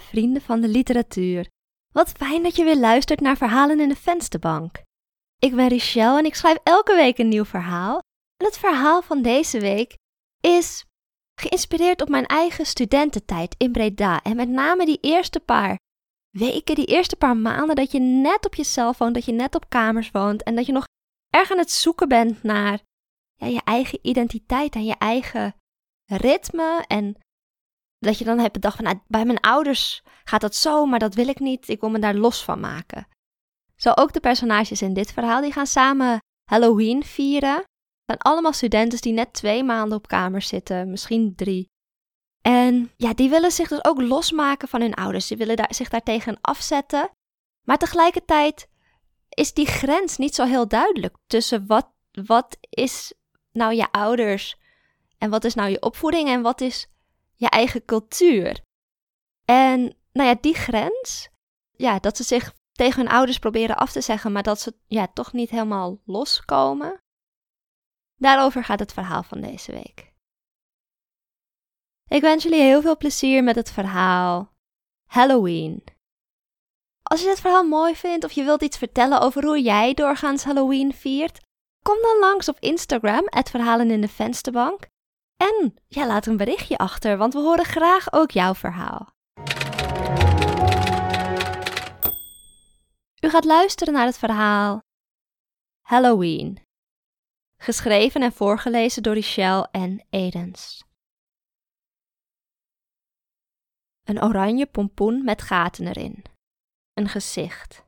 [0.00, 1.48] vrienden van de literatuur.
[1.92, 4.82] Wat fijn dat je weer luistert naar Verhalen in de Vensterbank.
[5.38, 7.98] Ik ben Richelle en ik schrijf elke week een nieuw verhaal.
[8.36, 9.96] En het verhaal van deze week
[10.40, 10.84] is
[11.40, 14.22] geïnspireerd op mijn eigen studententijd in Breda.
[14.22, 15.78] En met name die eerste paar
[16.30, 19.54] weken, die eerste paar maanden dat je net op je cel woont, dat je net
[19.54, 20.84] op kamers woont en dat je nog
[21.34, 22.80] erg aan het zoeken bent naar
[23.34, 25.54] ja, je eigen identiteit en je eigen
[26.04, 26.84] ritme.
[26.86, 27.16] En
[27.98, 31.14] dat je dan hebt bedacht van, nou, bij mijn ouders gaat dat zo, maar dat
[31.14, 31.68] wil ik niet.
[31.68, 33.08] Ik wil me daar los van maken.
[33.76, 36.18] Zo ook de personages in dit verhaal, die gaan samen
[36.50, 37.54] Halloween vieren.
[37.54, 41.68] Het zijn allemaal studenten die net twee maanden op kamers zitten, misschien drie.
[42.40, 45.26] En ja, die willen zich dus ook losmaken van hun ouders.
[45.26, 47.10] Ze willen daar, zich daartegen afzetten.
[47.66, 48.68] Maar tegelijkertijd
[49.28, 51.88] is die grens niet zo heel duidelijk tussen wat,
[52.26, 53.14] wat is
[53.52, 54.56] nou je ouders
[55.18, 56.88] en wat is nou je opvoeding en wat is
[57.36, 58.62] je eigen cultuur.
[59.44, 59.80] En
[60.12, 61.28] nou ja, die grens,
[61.76, 65.06] ja, dat ze zich tegen hun ouders proberen af te zeggen, maar dat ze ja,
[65.06, 66.98] toch niet helemaal loskomen.
[68.14, 70.14] Daarover gaat het verhaal van deze week.
[72.08, 74.52] Ik wens jullie heel veel plezier met het verhaal
[75.10, 75.84] Halloween.
[77.02, 80.44] Als je het verhaal mooi vindt of je wilt iets vertellen over hoe jij doorgaans
[80.44, 81.40] Halloween viert,
[81.82, 84.86] kom dan langs op Instagram, het verhalen in de vensterbank.
[85.36, 89.14] En ja, laat een berichtje achter, want we horen graag ook jouw verhaal.
[93.20, 94.80] U gaat luisteren naar het verhaal
[95.80, 96.58] Halloween.
[97.62, 100.84] Geschreven en voorgelezen door Richelle en Edens.
[104.04, 106.24] Een oranje pompoen met gaten erin.
[106.92, 107.84] Een gezicht.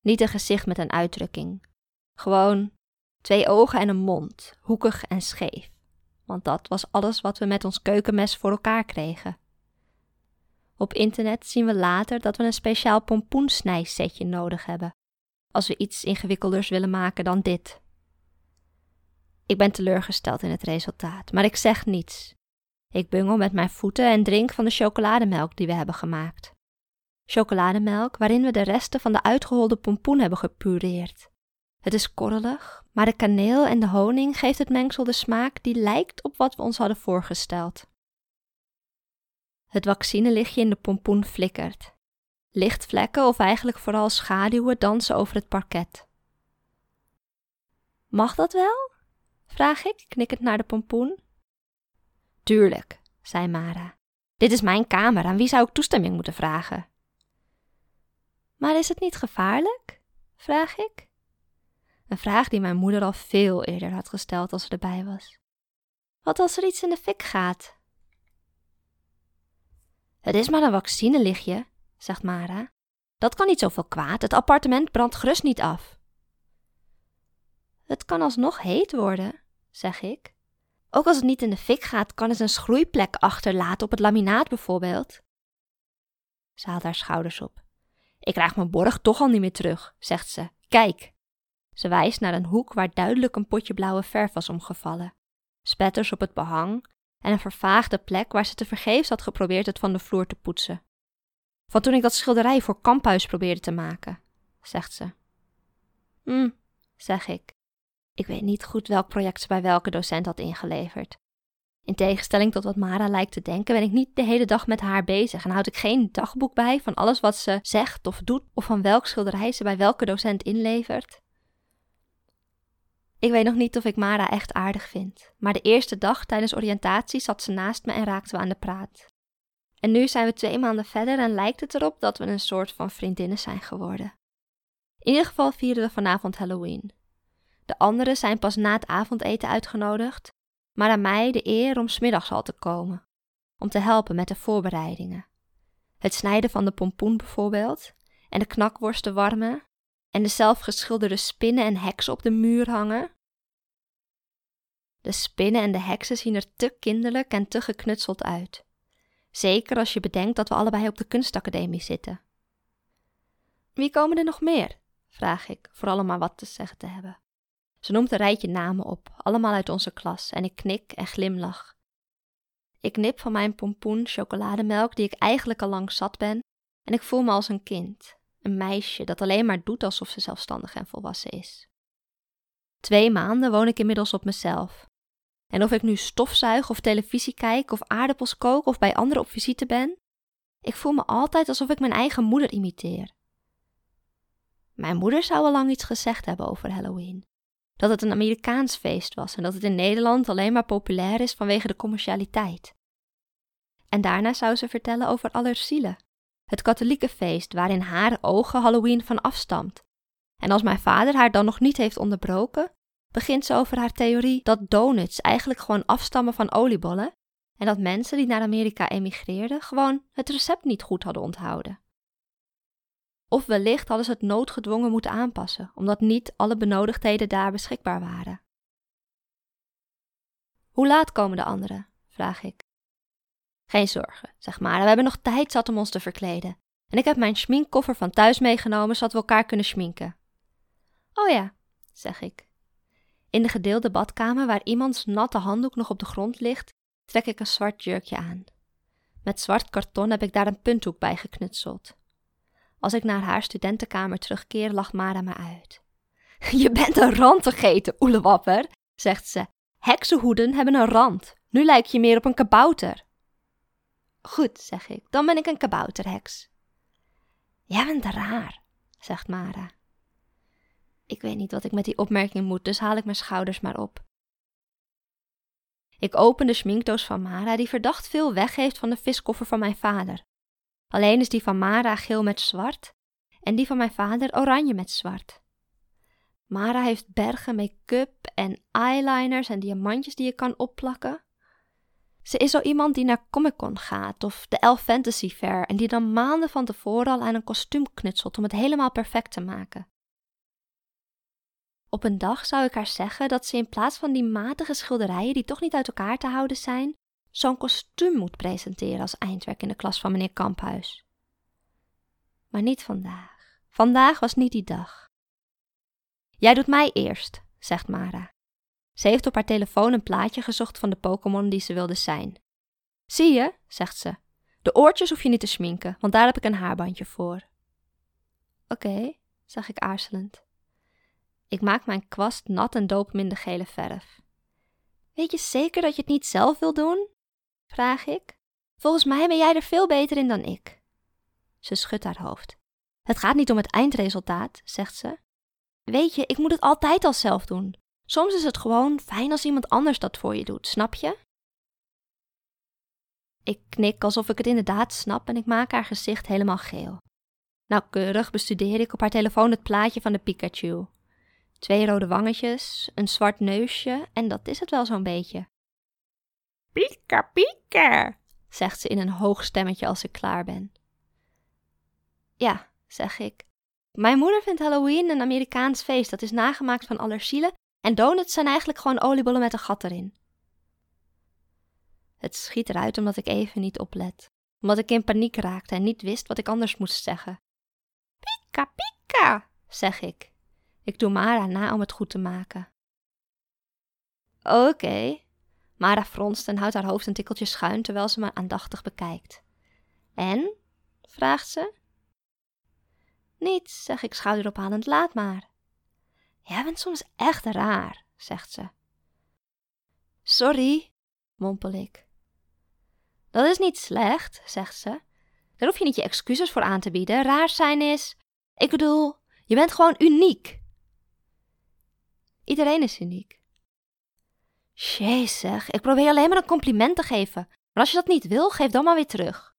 [0.00, 1.66] Niet een gezicht met een uitdrukking.
[2.18, 2.72] Gewoon
[3.20, 5.73] twee ogen en een mond, hoekig en scheef.
[6.24, 9.38] Want dat was alles wat we met ons keukenmes voor elkaar kregen.
[10.76, 14.94] Op internet zien we later dat we een speciaal pompoensnijsetje nodig hebben,
[15.50, 17.80] als we iets ingewikkelders willen maken dan dit.
[19.46, 22.34] Ik ben teleurgesteld in het resultaat, maar ik zeg niets.
[22.90, 26.52] Ik bungel met mijn voeten en drink van de chocolademelk die we hebben gemaakt.
[27.26, 31.32] Chocolademelk waarin we de resten van de uitgeholde pompoen hebben gepureerd.
[31.84, 35.74] Het is korrelig, maar de kaneel en de honing geeft het mengsel de smaak die
[35.74, 37.86] lijkt op wat we ons hadden voorgesteld.
[39.66, 41.94] Het vaccinelichtje in de pompoen flikkert.
[42.50, 46.06] Lichtvlekken of eigenlijk vooral schaduwen dansen over het parket.
[48.06, 48.90] Mag dat wel?
[49.46, 51.18] vraag ik, knikkend naar de pompoen.
[52.42, 53.96] Tuurlijk, zei Mara.
[54.36, 56.88] Dit is mijn kamer, aan wie zou ik toestemming moeten vragen?
[58.56, 60.02] Maar is het niet gevaarlijk?
[60.36, 61.12] vraag ik.
[62.08, 65.38] Een vraag die mijn moeder al veel eerder had gesteld als ze erbij was.
[66.22, 67.76] Wat als er iets in de fik gaat?
[70.20, 71.66] Het is maar een vaccinelichtje,
[71.96, 72.72] zegt Mara.
[73.18, 75.98] Dat kan niet zoveel kwaad, het appartement brandt gerust niet af.
[77.84, 79.40] Het kan alsnog heet worden,
[79.70, 80.34] zeg ik.
[80.90, 84.00] Ook als het niet in de fik gaat, kan het een schroeiplek achterlaten op het
[84.00, 85.20] laminaat bijvoorbeeld.
[86.54, 87.62] Ze haalt haar schouders op.
[88.18, 90.48] Ik krijg mijn borg toch al niet meer terug, zegt ze.
[90.68, 91.13] Kijk.
[91.74, 95.14] Ze wijst naar een hoek waar duidelijk een potje blauwe verf was omgevallen.
[95.62, 96.86] Spetters op het behang
[97.18, 100.82] en een vervaagde plek waar ze tevergeefs had geprobeerd het van de vloer te poetsen.
[101.70, 104.20] Van toen ik dat schilderij voor Kamphuis probeerde te maken,
[104.62, 105.12] zegt ze.
[106.22, 106.50] Hm,
[106.96, 107.52] zeg ik.
[108.14, 111.16] Ik weet niet goed welk project ze bij welke docent had ingeleverd.
[111.84, 114.80] In tegenstelling tot wat Mara lijkt te denken, ben ik niet de hele dag met
[114.80, 118.42] haar bezig en houd ik geen dagboek bij van alles wat ze zegt of doet
[118.54, 121.22] of van welk schilderij ze bij welke docent inlevert.
[123.24, 126.56] Ik weet nog niet of ik Mara echt aardig vind, maar de eerste dag tijdens
[126.56, 129.06] oriëntatie zat ze naast me en raakten we aan de praat.
[129.80, 132.72] En nu zijn we twee maanden verder en lijkt het erop dat we een soort
[132.72, 134.14] van vriendinnen zijn geworden.
[134.98, 136.92] In ieder geval vieren we vanavond Halloween.
[137.64, 140.32] De anderen zijn pas na het avondeten uitgenodigd,
[140.72, 143.06] maar aan mij de eer om smiddags al te komen,
[143.58, 145.26] om te helpen met de voorbereidingen.
[145.98, 147.92] Het snijden van de pompoen bijvoorbeeld,
[148.28, 149.62] en de knakworsten warmen,
[150.10, 153.13] en de zelfgeschilderde spinnen en heksen op de muur hangen.
[155.04, 158.64] De spinnen en de heksen zien er te kinderlijk en te geknutseld uit.
[159.30, 162.20] Zeker als je bedenkt dat we allebei op de kunstacademie zitten.
[163.72, 164.78] Wie komen er nog meer?
[165.08, 167.18] vraag ik, voor allemaal wat te zeggen te hebben.
[167.80, 171.76] Ze noemt een rijtje namen op, allemaal uit onze klas, en ik knik en glimlach.
[172.80, 176.38] Ik nip van mijn pompoen chocolademelk, die ik eigenlijk al lang zat ben,
[176.84, 180.20] en ik voel me als een kind, een meisje dat alleen maar doet alsof ze
[180.20, 181.68] zelfstandig en volwassen is.
[182.80, 184.92] Twee maanden woon ik inmiddels op mezelf.
[185.54, 189.28] En of ik nu stofzuig of televisie kijk of aardappels kook of bij anderen op
[189.28, 189.98] visite ben,
[190.60, 193.12] Ik voel me altijd alsof ik mijn eigen moeder imiteer.
[194.72, 197.24] Mijn moeder zou al lang iets gezegd hebben over Halloween.
[197.76, 201.32] Dat het een Amerikaans feest was en dat het in Nederland alleen maar populair is
[201.32, 202.74] vanwege de commercialiteit.
[203.88, 205.96] En daarna zou ze vertellen over Allerzielen,
[206.44, 209.82] het katholieke feest waar in haar ogen Halloween van afstamt.
[210.36, 212.72] En als mijn vader haar dan nog niet heeft onderbroken,
[213.14, 217.14] begint ze over haar theorie dat donuts eigenlijk gewoon afstammen van oliebollen
[217.56, 221.80] en dat mensen die naar Amerika emigreerden gewoon het recept niet goed hadden onthouden.
[223.28, 228.40] Of wellicht hadden ze het noodgedwongen moeten aanpassen, omdat niet alle benodigdheden daar beschikbaar waren.
[230.70, 231.88] Hoe laat komen de anderen?
[232.08, 232.62] vraag ik.
[233.66, 236.58] Geen zorgen, zeg maar, we hebben nog tijd zat om ons te verkleden.
[236.88, 240.16] En ik heb mijn schminkkoffer van thuis meegenomen, zodat we elkaar kunnen schminken.
[241.14, 241.54] Oh ja,
[241.92, 242.52] zeg ik.
[243.34, 246.72] In de gedeelde badkamer, waar iemands natte handdoek nog op de grond ligt,
[247.04, 248.44] trek ik een zwart jurkje aan.
[249.22, 251.96] Met zwart karton heb ik daar een punthoek bij geknutseld.
[252.78, 255.80] Als ik naar haar studentenkamer terugkeer, lacht Mara me uit.
[256.62, 259.46] Je bent een rand vergeten, oelewapper, zegt ze.
[259.78, 261.34] Heksenhoeden hebben een rand.
[261.48, 263.04] Nu lijk je meer op een kabouter.
[264.22, 266.48] Goed, zeg ik, dan ben ik een kabouterheks.
[267.64, 268.62] Jij bent raar,
[268.98, 269.70] zegt Mara.
[271.06, 273.78] Ik weet niet wat ik met die opmerking moet, dus haal ik mijn schouders maar
[273.78, 274.04] op.
[275.98, 279.76] Ik open de schminkdoos van Mara, die verdacht veel weggeeft van de viskoffer van mijn
[279.76, 280.24] vader.
[280.88, 282.94] Alleen is die van Mara geel met zwart
[283.40, 285.42] en die van mijn vader oranje met zwart.
[286.46, 291.24] Mara heeft bergen make-up en eyeliners en diamantjes die je kan opplakken.
[292.22, 295.76] Ze is zo iemand die naar Comic Con gaat of de Elf Fantasy Fair en
[295.76, 299.40] die dan maanden van tevoren al aan een kostuum knutselt om het helemaal perfect te
[299.40, 299.88] maken.
[301.94, 305.34] Op een dag zou ik haar zeggen dat ze in plaats van die matige schilderijen
[305.34, 306.96] die toch niet uit elkaar te houden zijn,
[307.30, 311.04] zo'n kostuum moet presenteren als eindwerk in de klas van meneer Kamphuis.
[312.48, 313.60] Maar niet vandaag.
[313.70, 315.08] Vandaag was niet die dag.
[316.30, 318.32] Jij doet mij eerst, zegt Mara.
[318.92, 322.42] Ze heeft op haar telefoon een plaatje gezocht van de Pokémon die ze wilde zijn.
[323.06, 324.16] Zie je, zegt ze.
[324.62, 327.42] De oortjes hoef je niet te schminken, want daar heb ik een haarbandje voor.
[328.68, 329.12] Oké,
[329.44, 330.44] zeg ik aarzelend.
[331.48, 334.20] Ik maak mijn kwast nat en doop hem in de gele verf.
[335.14, 337.08] Weet je zeker dat je het niet zelf wil doen?
[337.66, 338.36] vraag ik.
[338.76, 340.82] Volgens mij ben jij er veel beter in dan ik.
[341.58, 342.56] Ze schudt haar hoofd.
[343.02, 345.18] Het gaat niet om het eindresultaat, zegt ze.
[345.84, 347.74] Weet je, ik moet het altijd al zelf doen.
[348.04, 351.18] Soms is het gewoon fijn als iemand anders dat voor je doet, snap je?
[353.42, 356.98] Ik knik alsof ik het inderdaad snap en ik maak haar gezicht helemaal geel.
[357.66, 360.86] Nauwkeurig bestudeer ik op haar telefoon het plaatje van de Pikachu.
[361.64, 365.48] Twee rode wangetjes, een zwart neusje en dat is het wel zo'n beetje.
[366.72, 368.18] Pika, pika,
[368.48, 370.72] zegt ze in een hoog stemmetje als ik klaar ben.
[372.34, 373.44] Ja, zeg ik.
[373.92, 378.46] Mijn moeder vindt Halloween een Amerikaans feest dat is nagemaakt van allerzielen en donuts zijn
[378.46, 380.14] eigenlijk gewoon oliebollen met een gat erin.
[382.16, 384.30] Het schiet eruit omdat ik even niet oplet,
[384.60, 387.40] omdat ik in paniek raakte en niet wist wat ik anders moest zeggen.
[388.18, 390.32] Pika, pika, zeg ik.
[390.84, 392.68] Ik doe Mara na om het goed te maken.
[394.42, 395.20] Oké.
[395.76, 399.42] Mara fronst en houdt haar hoofd een tikkeltje schuin terwijl ze me aandachtig bekijkt.
[400.14, 400.54] En?
[401.02, 401.74] vraagt ze.
[403.38, 405.50] Niets, zeg ik schouderophalend, laat maar.
[406.42, 408.68] Jij bent soms echt raar, zegt ze.
[410.22, 410.92] Sorry,
[411.34, 412.06] mompel ik.
[413.30, 415.00] Dat is niet slecht, zegt ze.
[415.56, 417.22] Daar hoef je niet je excuses voor aan te bieden.
[417.22, 418.16] Raar zijn is.
[418.56, 420.62] Ik bedoel, je bent gewoon uniek.
[422.44, 423.40] Iedereen is uniek.
[424.72, 427.46] Jezus, ik probeer alleen maar een compliment te geven.
[427.48, 429.56] Maar als je dat niet wil, geef dan maar weer terug.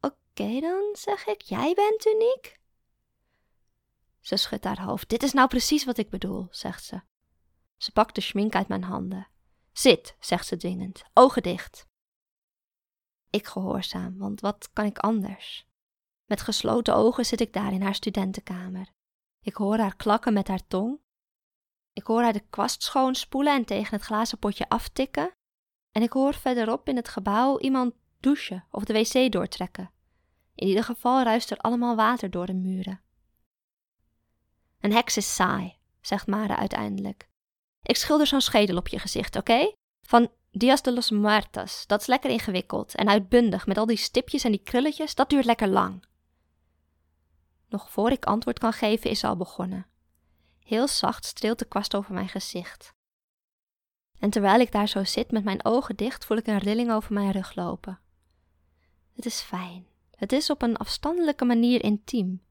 [0.00, 2.60] Oké dan, zeg ik, jij bent uniek.
[4.20, 5.08] Ze schudt haar hoofd.
[5.08, 7.00] Dit is nou precies wat ik bedoel, zegt ze.
[7.76, 9.28] Ze pakt de schmink uit mijn handen.
[9.72, 11.86] Zit, zegt ze dwingend, ogen dicht.
[13.30, 15.66] Ik gehoorzaam, want wat kan ik anders?
[16.26, 18.92] Met gesloten ogen zit ik daar in haar studentenkamer.
[19.40, 21.01] Ik hoor haar klakken met haar tong
[21.92, 25.30] ik hoor haar de kwast schoonspoelen en tegen het glazen potje aftikken.
[25.92, 29.90] En ik hoor verderop in het gebouw iemand douchen of de wc doortrekken.
[30.54, 33.00] In ieder geval ruist er allemaal water door de muren.
[34.80, 37.28] Een heks is saai, zegt Mara uiteindelijk.
[37.82, 39.72] Ik schilder zo'n schedel op je gezicht, oké?
[40.06, 41.86] Van Dias de los Muertos.
[41.86, 45.14] Dat is lekker ingewikkeld en uitbundig met al die stipjes en die krulletjes.
[45.14, 46.04] Dat duurt lekker lang.
[47.68, 49.86] Nog voor ik antwoord kan geven, is ze al begonnen.
[50.64, 52.94] Heel zacht streelt de kwast over mijn gezicht.
[54.18, 57.12] En terwijl ik daar zo zit met mijn ogen dicht, voel ik een rilling over
[57.12, 58.00] mijn rug lopen.
[59.12, 59.86] Het is fijn.
[60.10, 62.42] Het is op een afstandelijke manier intiem.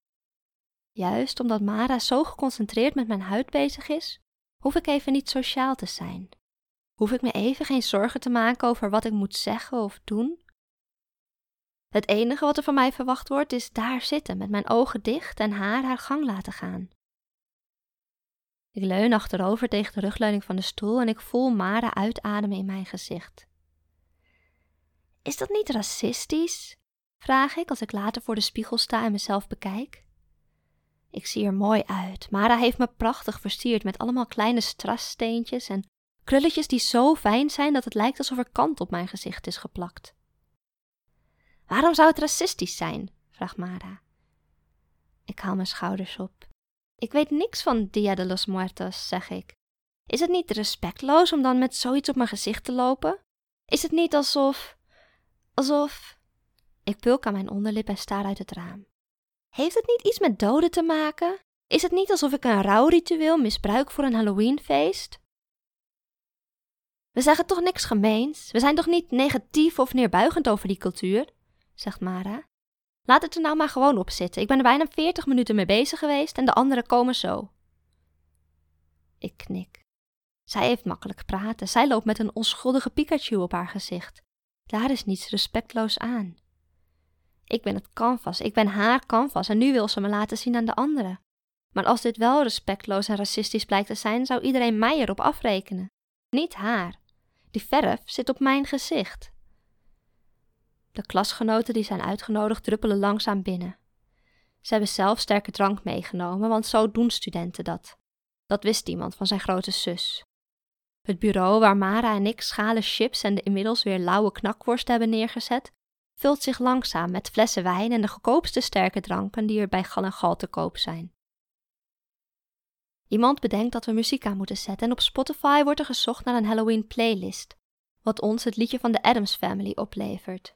[0.91, 4.21] Juist omdat Mara zo geconcentreerd met mijn huid bezig is,
[4.63, 6.29] hoef ik even niet sociaal te zijn.
[6.93, 10.41] Hoef ik me even geen zorgen te maken over wat ik moet zeggen of doen.
[11.89, 15.39] Het enige wat er van mij verwacht wordt is daar zitten met mijn ogen dicht
[15.39, 16.89] en haar haar gang laten gaan.
[18.71, 22.65] Ik leun achterover tegen de rugleuning van de stoel en ik voel Mara uitademen in
[22.65, 23.47] mijn gezicht.
[25.21, 26.75] Is dat niet racistisch?
[27.17, 30.03] vraag ik als ik later voor de spiegel sta en mezelf bekijk.
[31.09, 32.31] Ik zie er mooi uit.
[32.31, 35.89] Mara heeft me prachtig versierd met allemaal kleine strassteentjes en
[36.23, 39.57] krulletjes die zo fijn zijn dat het lijkt alsof er kant op mijn gezicht is
[39.57, 40.15] geplakt.
[41.67, 43.11] Waarom zou het racistisch zijn?
[43.29, 44.01] vraagt Mara.
[45.25, 46.49] Ik haal mijn schouders op.
[47.01, 49.53] Ik weet niks van Dia de los Muertos, zeg ik.
[50.05, 53.19] Is het niet respectloos om dan met zoiets op mijn gezicht te lopen?
[53.65, 54.77] Is het niet alsof.
[55.53, 56.17] alsof.
[56.83, 58.85] Ik pulk aan mijn onderlip en staar uit het raam.
[59.49, 61.39] Heeft het niet iets met doden te maken?
[61.67, 65.19] Is het niet alsof ik een rouwritueel misbruik voor een Halloweenfeest?
[67.11, 68.51] We zeggen toch niks gemeens?
[68.51, 71.29] We zijn toch niet negatief of neerbuigend over die cultuur?
[71.73, 72.49] zegt Mara.
[73.03, 74.41] Laat het er nou maar gewoon op zitten.
[74.41, 77.51] Ik ben er bijna veertig minuten mee bezig geweest en de anderen komen zo.
[79.17, 79.81] Ik knik.
[80.43, 81.67] Zij heeft makkelijk praten.
[81.67, 84.21] Zij loopt met een onschuldige Pikachu op haar gezicht.
[84.63, 86.37] Daar is niets respectloos aan.
[87.45, 90.55] Ik ben het canvas, ik ben haar canvas en nu wil ze me laten zien
[90.55, 91.19] aan de anderen.
[91.73, 95.87] Maar als dit wel respectloos en racistisch blijkt te zijn, zou iedereen mij erop afrekenen.
[96.29, 96.99] Niet haar.
[97.51, 99.30] Die verf zit op mijn gezicht.
[100.91, 103.77] De klasgenoten die zijn uitgenodigd druppelen langzaam binnen.
[104.61, 107.97] Ze hebben zelf sterke drank meegenomen, want zo doen studenten dat.
[108.45, 110.23] Dat wist iemand van zijn grote zus.
[111.01, 115.09] Het bureau waar Mara en ik schalen chips en de inmiddels weer lauwe knakworst hebben
[115.09, 115.71] neergezet,
[116.15, 120.03] vult zich langzaam met flessen wijn en de goedkoopste sterke dranken die er bij Gal
[120.03, 121.13] en Gal te koop zijn.
[123.07, 126.35] Iemand bedenkt dat we muziek aan moeten zetten en op Spotify wordt er gezocht naar
[126.35, 127.55] een Halloween playlist,
[128.01, 130.55] wat ons het liedje van de Adams Family oplevert.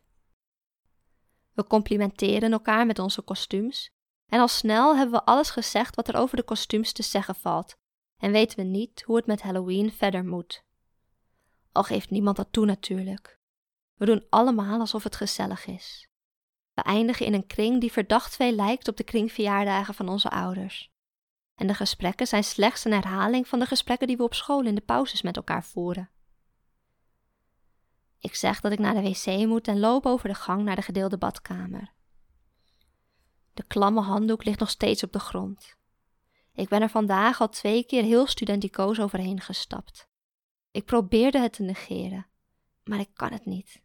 [1.55, 3.89] We complimenteren elkaar met onze kostuums
[4.25, 7.75] en al snel hebben we alles gezegd wat er over de kostuums te zeggen valt
[8.17, 10.63] en weten we niet hoe het met Halloween verder moet.
[11.71, 13.39] Al geeft niemand dat toe natuurlijk.
[13.93, 16.07] We doen allemaal alsof het gezellig is.
[16.74, 20.93] We eindigen in een kring die verdacht veel lijkt op de kringverjaardagen van onze ouders.
[21.55, 24.75] En de gesprekken zijn slechts een herhaling van de gesprekken die we op school in
[24.75, 26.09] de pauzes met elkaar voeren.
[28.19, 30.81] Ik zeg dat ik naar de wc moet en loop over de gang naar de
[30.81, 31.93] gedeelde badkamer.
[33.53, 35.75] De klamme handdoek ligt nog steeds op de grond.
[36.53, 40.07] Ik ben er vandaag al twee keer heel studenticoos overheen gestapt.
[40.72, 42.27] Ik probeerde het te negeren,
[42.84, 43.84] maar ik kan het niet.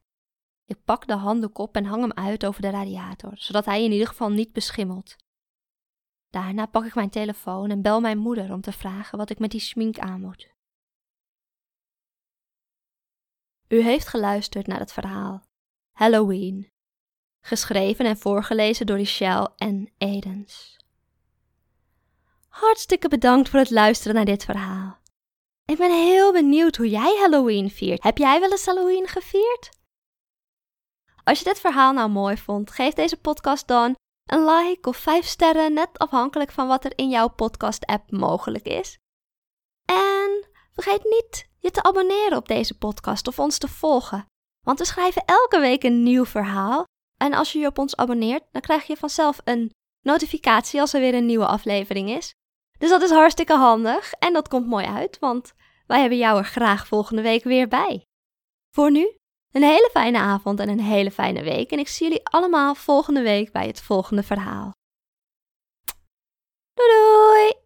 [0.65, 3.93] Ik pak de handdoek op en hang hem uit over de radiator, zodat hij in
[3.93, 5.17] ieder geval niet beschimmelt.
[6.31, 9.51] Daarna pak ik mijn telefoon en bel mijn moeder om te vragen wat ik met
[9.51, 10.55] die schmink aan moet.
[13.71, 15.43] U heeft geluisterd naar het verhaal
[15.91, 16.73] Halloween,
[17.41, 20.77] geschreven en voorgelezen door Michelle en Edens.
[22.49, 24.99] Hartstikke bedankt voor het luisteren naar dit verhaal.
[25.65, 28.03] Ik ben heel benieuwd hoe jij Halloween viert.
[28.03, 29.71] Heb jij wel eens Halloween gevierd?
[31.25, 35.27] Als je dit verhaal nou mooi vond, geef deze podcast dan een like of 5
[35.27, 38.99] sterren, net afhankelijk van wat er in jouw podcast-app mogelijk is.
[39.85, 44.27] En vergeet niet je te abonneren op deze podcast of ons te volgen,
[44.67, 46.85] want we schrijven elke week een nieuw verhaal.
[47.17, 51.01] En als je je op ons abonneert, dan krijg je vanzelf een notificatie als er
[51.01, 52.33] weer een nieuwe aflevering is.
[52.79, 55.53] Dus dat is hartstikke handig en dat komt mooi uit, want
[55.87, 58.05] wij hebben jou er graag volgende week weer bij.
[58.75, 59.17] Voor nu,
[59.53, 61.71] een hele fijne avond en een hele fijne week.
[61.71, 64.73] En ik zie jullie allemaal volgende week bij het volgende verhaal.
[66.75, 67.60] Doei doei!